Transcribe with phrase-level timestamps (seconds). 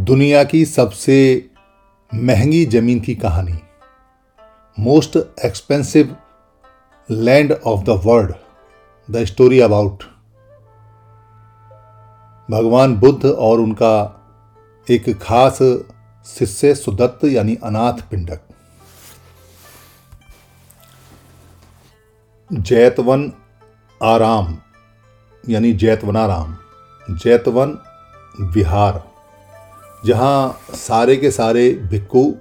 [0.00, 1.16] दुनिया की सबसे
[2.14, 3.58] महँगी ज़मीन की कहानी।
[4.78, 6.16] Most expensive
[7.10, 8.34] land of the world
[9.10, 10.02] the story about
[12.50, 13.92] भगवान बुद्ध और उनका
[14.90, 15.58] एक खास
[16.26, 18.40] शिष्य सुदत्त यानी अनाथ पिंडक।
[22.52, 23.32] जैतवन
[24.02, 24.58] आराम,
[25.48, 26.56] यानी जैतवनाराम,
[27.10, 27.78] जैतवन
[28.40, 29.11] विहार।
[30.06, 32.34] जहाँ सारे के सारे भिक्खू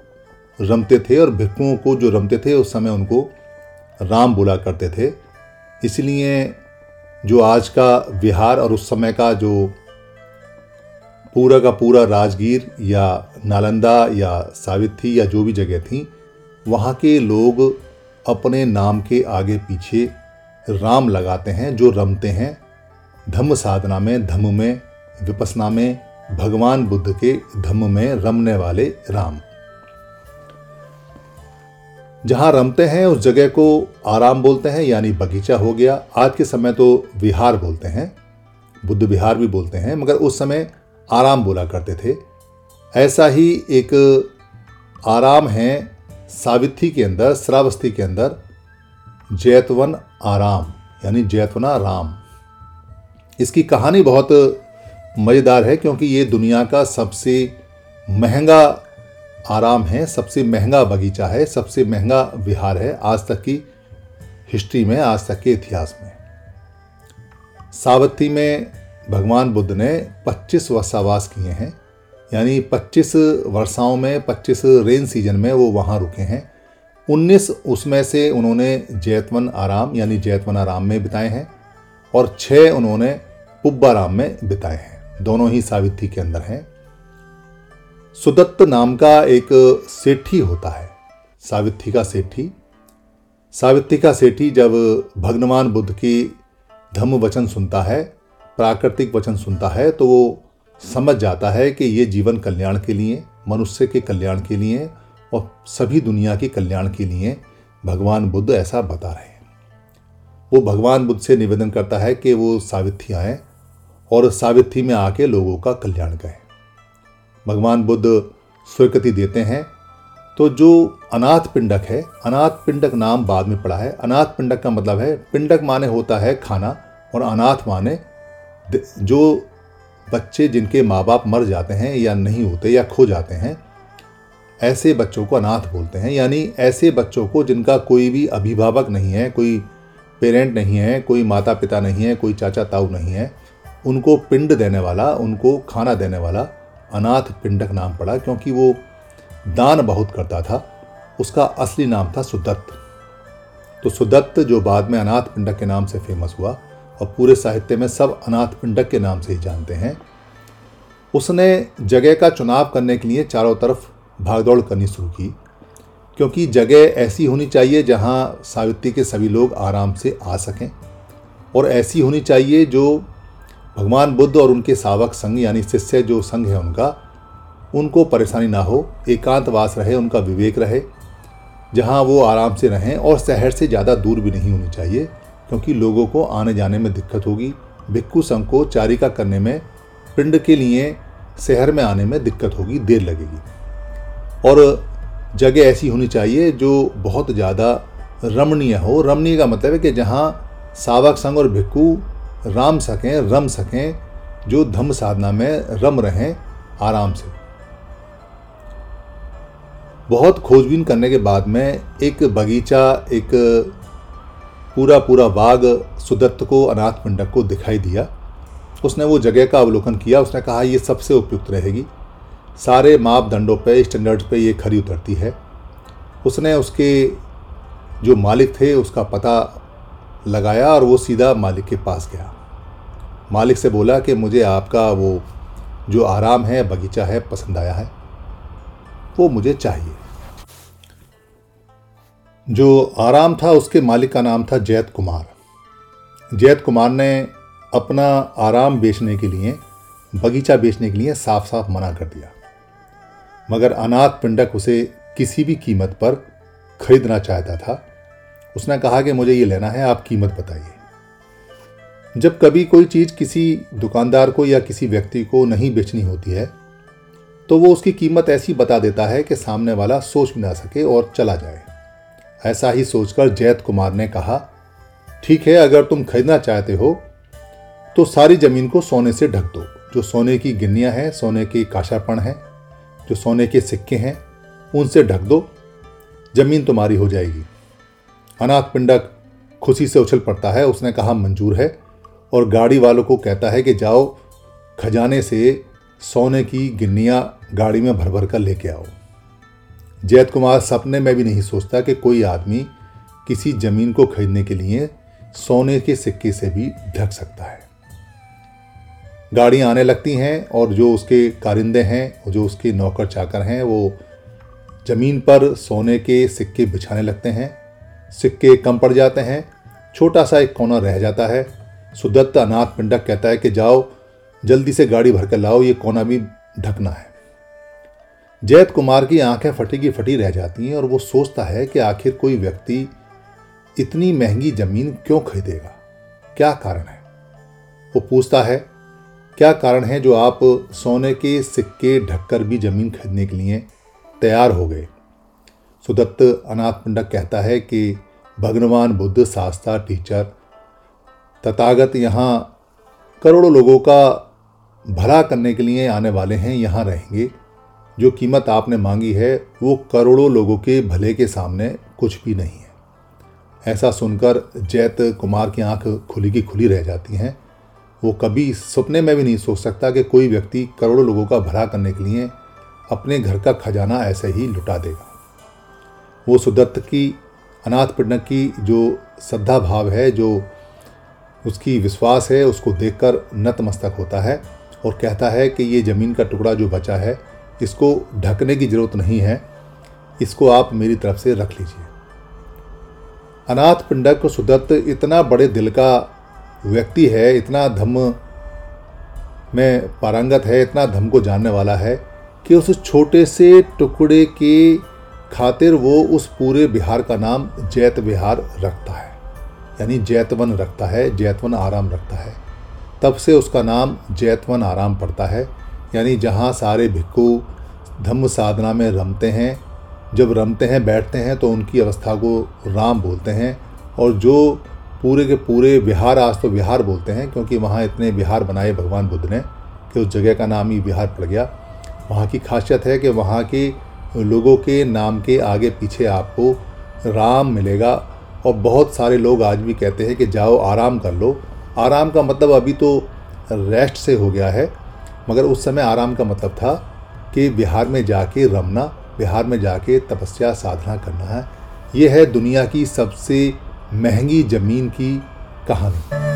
[0.61, 3.29] रमते थे और भिक्खुओं को जो रमते थे उस समय उनको
[4.01, 5.13] राम बोला करते थे।
[5.83, 6.55] इसलिए
[7.25, 9.73] जो आज का विहार और उस समय का जो
[11.33, 16.07] पूरा का पूरा राजगीर या नालंदा या सावित्री या जो भी जगह थी,
[16.67, 17.81] वहाँ के लोग
[18.27, 20.09] अपने नाम के आगे पीछे
[20.69, 22.57] राम लगाते हैं, जो रमते हैं।
[23.29, 24.81] धम्म साधना में, धम्म में,
[25.23, 29.39] विपसना में भगवान बुद्ध के धम्म में रमने वाले राम।
[32.25, 36.45] जहाँ रमते हैं, उस जगह को आराम बोलते हैं, यानी बगीचा हो गया। आज के
[36.45, 38.15] समय तो विहार बोलते हैं,
[38.85, 40.71] बुद्ध विहार भी बोलते हैं, मगर उस समय
[41.11, 42.17] आराम बोला करते थे।
[42.95, 43.93] ऐसा ही एक
[45.07, 45.97] आराम है
[46.29, 48.35] सावित्री के अंदर, श्रावस्ती के अंदर,
[49.33, 50.73] जैतवन आराम,
[51.05, 52.15] यानी जैतवना राम।
[53.39, 54.27] इसकी कहानी बहुत
[55.19, 57.57] मज़ेदार है क्योंकि ये दुनिया का सबसे
[58.09, 58.83] महँगा
[59.49, 63.63] आराम है, सबसे महँगा बगीचा है, सबसे महँगा विहार है आज तक की
[64.53, 66.11] हिस्ट्री में, आज तक के इतिहास में।
[67.73, 68.71] सावत्ती में
[69.09, 71.73] भगवान बुद्ध ने 25 वर्षावास किए हैं,
[72.33, 76.51] यानी 25 वर्षाओं में 25 रेन सीज़न में वो वहाँ रुके हैं।
[77.09, 81.47] 19 उसमें से उन्होंने जैतवन आराम, यानी जैतवन आराम में बिताए हैं,
[82.13, 83.11] और छः उन्होंने
[83.63, 84.90] पुब्बाराम में बिताए हैं।
[85.23, 86.67] दोनों ही सावित्री के अंदर हैं।
[88.23, 89.47] सुदत्त नाम का एक
[89.89, 90.89] सेठी होता है।
[91.39, 92.51] सावित्री का सेठी।
[93.51, 94.71] सावित्री का सेठी जब
[95.17, 96.35] भगवान बुद्ध की
[96.95, 98.03] धम्म वचन सुनता है,
[98.57, 100.43] प्राकृतिक वचन सुनता है तो वो
[100.93, 104.89] समझ जाता है कि ये जीवन कल्याण के लिए, मनुष्य के कल्याण के लिए
[105.33, 107.37] और सभी दुनिया के कल्याण के लिए
[107.85, 109.41] भगवान बुद्ध ऐसा बता रहे हैं।
[110.53, 113.39] वो भगवान बुद्ध से निवेदन करता है कि वो सावित्री आए।
[114.11, 116.37] और सावित्री में आके लोगों का कल्याण करें।
[117.45, 118.03] भगवान बुद्ध
[118.67, 119.63] स्वीकृति देते हैं।
[120.37, 124.69] तो जो अनाथ पिंडक है, अनाथ पिंडक नाम बाद में पड़ा है। अनाथ पिंडक का
[124.69, 126.75] मतलब है, पिंडक माने होता है खाना
[127.15, 127.99] और अनाथ माने
[128.99, 129.47] जो
[130.07, 133.57] बच्चे जिनके माँ बाप मर जाते हैं या नहीं होते या खो जाते हैं,
[134.59, 139.13] ऐसे बच्चों को अनाथ बोलते हैं। यानी ऐसे बच्चों को जिनका कोई भी अभिभावक नहीं
[139.13, 139.57] है, कोई
[140.21, 143.31] पेरेंट नहीं है, कोई माता पिता नहीं है, कोई चाचा ताऊ नहीं है
[143.85, 146.41] उनको पिंड देने वाला, उनको खाना देने वाला
[146.93, 148.73] अनाथ पिंडक नाम पड़ा क्योंकि वो
[149.47, 150.63] दान बहुत करता था।
[151.19, 152.73] उसका असली नाम था सुदत्त।
[153.83, 156.51] तो सुदत्त जो बाद में अनाथ पिंडक के नाम से फ़ेमस हुआ
[157.01, 159.97] और पूरे साहित्य में सब अनाथ पिंडक के नाम से ही जानते हैं,
[161.13, 163.87] उसने जगह का चुनाव करने के लिए चारों तरफ़
[164.19, 165.35] भागदौड़ करनी शुरू की।
[166.19, 170.69] क्योंकि जगह ऐसी होनी चाहिए जहाँ सावित्री के सभी लोग आराम से आ सकें
[171.55, 172.83] और ऐसी होनी चाहिए जो
[173.77, 176.95] भगवान बुद्ध और उनके सावक संघ यानी शिष्य जो संघ है उनका,
[177.75, 180.81] उनको परेशानी ना हो एकांतवास रहे, उनका विवेक रहे,
[181.75, 185.05] जहाँ वो आराम से रहें और शहर से ज़्यादा दूर भी नहीं होनी चाहिए,
[185.49, 187.53] क्योंकि लोगों को आने जाने में दिक्कत होगी।
[187.91, 189.61] भिक्खु संघ को चारिका करने में,
[190.17, 190.95] पिंड के लिए
[191.39, 194.83] शहर में आने में दिक्कत होगी, देर लगेगी। और
[195.35, 197.73] जगह ऐसी होनी चाहिए जो बहुत ज़्यादा
[198.23, 201.97] रमणीय हो। रमणीय का मतलब है कि जहाँ सावक संघ और भिक्खू
[202.45, 203.95] राम सकें, रम सकें,
[204.47, 206.37] जो धम्म साधना में रम रहें,
[206.81, 207.41] आराम से।
[210.09, 213.29] बहुत खोजबीन करने के बाद में एक बगीचा, एक
[214.75, 218.07] पूरा पूरा बाग सुदत्त को, अनाथ मंडक को दिखाई दिया।
[218.85, 221.85] उसने वो जगह का अवलोकन किया, उसने कहा, ये सबसे उपयुक्त रहेगी।
[222.65, 225.37] सारे मापदंडों पे स्टैंडर्ड्स पे ये खरी उतरती है।
[226.25, 227.11] उसने उसके
[228.03, 229.60] जो मालिक थे, उसका पता
[230.27, 232.33] लगाया और वो सीधा मालिक के पास गया।
[233.31, 235.21] मालिक से बोला कि मुझे आपका वो
[235.89, 237.91] जो आराम है, बगीचा है, पसंद आया है।
[239.17, 239.93] वो मुझे चाहिए।
[242.49, 245.25] जो आराम था, उसके मालिक का नाम था जैत कुमार।
[246.37, 247.27] जैत कुमार ने
[247.73, 249.57] अपना आराम बेचने के लिए,
[250.15, 252.29] बगीचा बेचने के लिए साफ़ साफ़ मना कर दिया।
[253.51, 256.27] मगर अनाथ पिंडक उसे किसी भी कीमत पर
[256.81, 257.87] खरीदना चाहता था।
[258.55, 263.61] उसने कहा कि मुझे ये लेना है, आप कीमत बताइए। जब कभी कोई चीज़ किसी
[263.73, 266.49] दुकानदार को या किसी व्यक्ति को नहीं बेचनी होती है
[267.49, 270.83] तो वो उसकी कीमत ऐसी बता देता है कि सामने वाला सोच भी ना सके
[270.83, 271.61] और चला जाए।
[272.41, 274.37] ऐसा ही सोचकर जैत कुमार ने कहा,
[275.23, 276.93] ठीक है, अगर तुम खरीदना चाहते हो
[277.95, 281.63] तो सारी ज़मीन को सोने से ढक दो। जो सोने की गिन्नियाँ हैं, सोने के
[281.65, 282.35] काशापण हैं,
[283.09, 284.17] जो सोने के सिक्के हैं,
[284.73, 285.47] उनसे ढक दो।
[286.35, 287.43] ज़मीन तुम्हारी हो जाएगी।
[288.41, 289.09] अनाथ पिंडक
[289.61, 291.79] खुशी से उछल पड़ता है, उसने कहा, मंजूर है।
[292.33, 294.17] और गाड़ी वालों को कहता है कि, जाओ,
[294.79, 295.63] खजाने से
[296.01, 298.85] सोने की गिन्नियाँ गाड़ी में भर भर कर लेके आओ।
[300.05, 302.67] जैत कुमार सपने में भी नहीं सोचता कि कोई आदमी
[303.27, 304.89] किसी ज़मीन को खरीदने के लिए
[305.33, 307.59] सोने के सिक्के से भी ढक सकता है।
[309.33, 313.93] गाड़ियाँ आने लगती हैं और जो उसके कारिंदे हैं, जो उसके नौकर चाकर हैं, वो
[314.87, 317.60] ज़मीन पर सोने के सिक्के बिछाने लगते हैं।
[318.11, 319.43] सिक्के कम पड़ जाते हैं,
[319.95, 321.45] छोटा सा एक कोना रह जाता है।
[321.93, 323.83] सुदत्त अनाथ पिंडक कहता है कि जाओ,
[324.43, 326.17] जल्दी से गाड़ी भरकर लाओ, ये कोना भी
[326.59, 327.09] ढकना है।
[328.43, 331.79] जैत कुमार की आँखें फटी की फटी रह जाती हैं और वो सोचता है कि
[331.79, 332.87] आखिर कोई व्यक्ति
[333.79, 335.75] इतनी महँगी ज़मीन क्यों खरीदेगा?
[336.37, 336.99] क्या कारण है?
[337.93, 338.57] वो पूछता है,
[339.37, 340.39] क्या कारण है जो आप
[340.73, 343.63] सोने के सिक्के ढककर भी ज़मीन खरीदने के लिए
[344.21, 344.87] तैयार हो गए?
[345.87, 347.97] सुदत्त अनाथ पिंडक कहता है कि,
[348.39, 350.23] भगवान बुद्ध शास्त्रा टीचर,
[351.47, 352.59] तथागत यहाँ
[353.23, 354.31] करोड़ों लोगों का
[354.89, 357.31] भला करने के लिए आने वाले हैं, यहाँ रहेंगे।
[357.99, 362.59] जो कीमत आपने मांगी है, वो करोड़ों लोगों के भले के सामने कुछ भी नहीं
[362.59, 362.71] है।
[363.67, 367.39] ऐसा सुनकर जैत कुमार की आँख खुली की खुली रह जाती हैं।
[368.03, 371.65] वो कभी सपने में भी नहीं सोच सकता कि कोई व्यक्ति करोड़ों लोगों का भला
[371.65, 372.29] करने के लिए
[372.91, 375.10] अपने घर का खजाना ऐसे ही लुटा देगा।
[376.27, 377.15] वो सुदत्त की,
[377.63, 380.43] अनाथ पिंडक की जो श्रद्धा भाव है, जो
[381.45, 384.41] उसकी विश्वास है, उसको देखकर नतमस्तक होता है
[384.85, 387.19] और कहता है कि ये ज़मीन का टुकड़ा जो बचा है,
[387.61, 389.41] इसको ढकने की ज़रूरत नहीं है,
[390.21, 391.85] इसको आप मेरी तरफ़ से रख लीजिए।
[393.49, 395.91] अनाथ पिंडक सुदत्त इतना बड़े दिल का
[396.65, 398.13] व्यक्ति है, इतना धम्म
[399.55, 401.95] में पारंगत है, इतना धम को जानने वाला है
[402.45, 404.75] कि उस छोटे से टुकड़े के
[405.33, 409.09] खातिर वो उस पूरे बिहार का नाम जैत बिहार रखता है।
[409.81, 412.33] यानी जैतवन रखता है, जैतवन आराम रखता है।
[413.01, 415.47] तब से उसका नाम जैतवन आराम पड़ता है।
[415.95, 417.41] यानी जहाँ सारे भिक्खु
[418.01, 419.59] धम्म साधना में रमते हैं,
[420.15, 423.57] जब रमते हैं, बैठते हैं तो उनकी अवस्था को राम बोलते हैं।
[423.99, 424.63] और जो
[425.01, 429.07] पूरे के पूरे बिहार आज तो बिहार बोलते हैं, क्योंकि वहाँ इतने बिहार बनाए भगवान
[429.07, 429.39] बुद्ध ने
[429.93, 431.49] कि उस जगह का नाम ही बिहार पड़ गया।
[432.11, 436.51] वहाँ की खासियत है कि वहाँ के लोगों के नाम के आगे पीछे आपको
[437.05, 437.93] राम मिलेगा।
[438.45, 441.41] और बहुत सारे लोग आज भी कहते हैं कि जाओ आराम कर लो।
[441.77, 443.07] आराम का मतलब अभी तो
[443.51, 444.71] रेस्ट से हो गया है।
[445.29, 446.73] मगर उस समय आराम का मतलब था
[447.35, 448.83] कि बिहार में जाके रमना,
[449.17, 451.45] बिहार में जाके तपस्या, साधना करना है।
[451.95, 453.53] ये है दुनिया की सबसे
[453.93, 455.15] महँगी ज़मीन की
[455.67, 456.30] कहानी।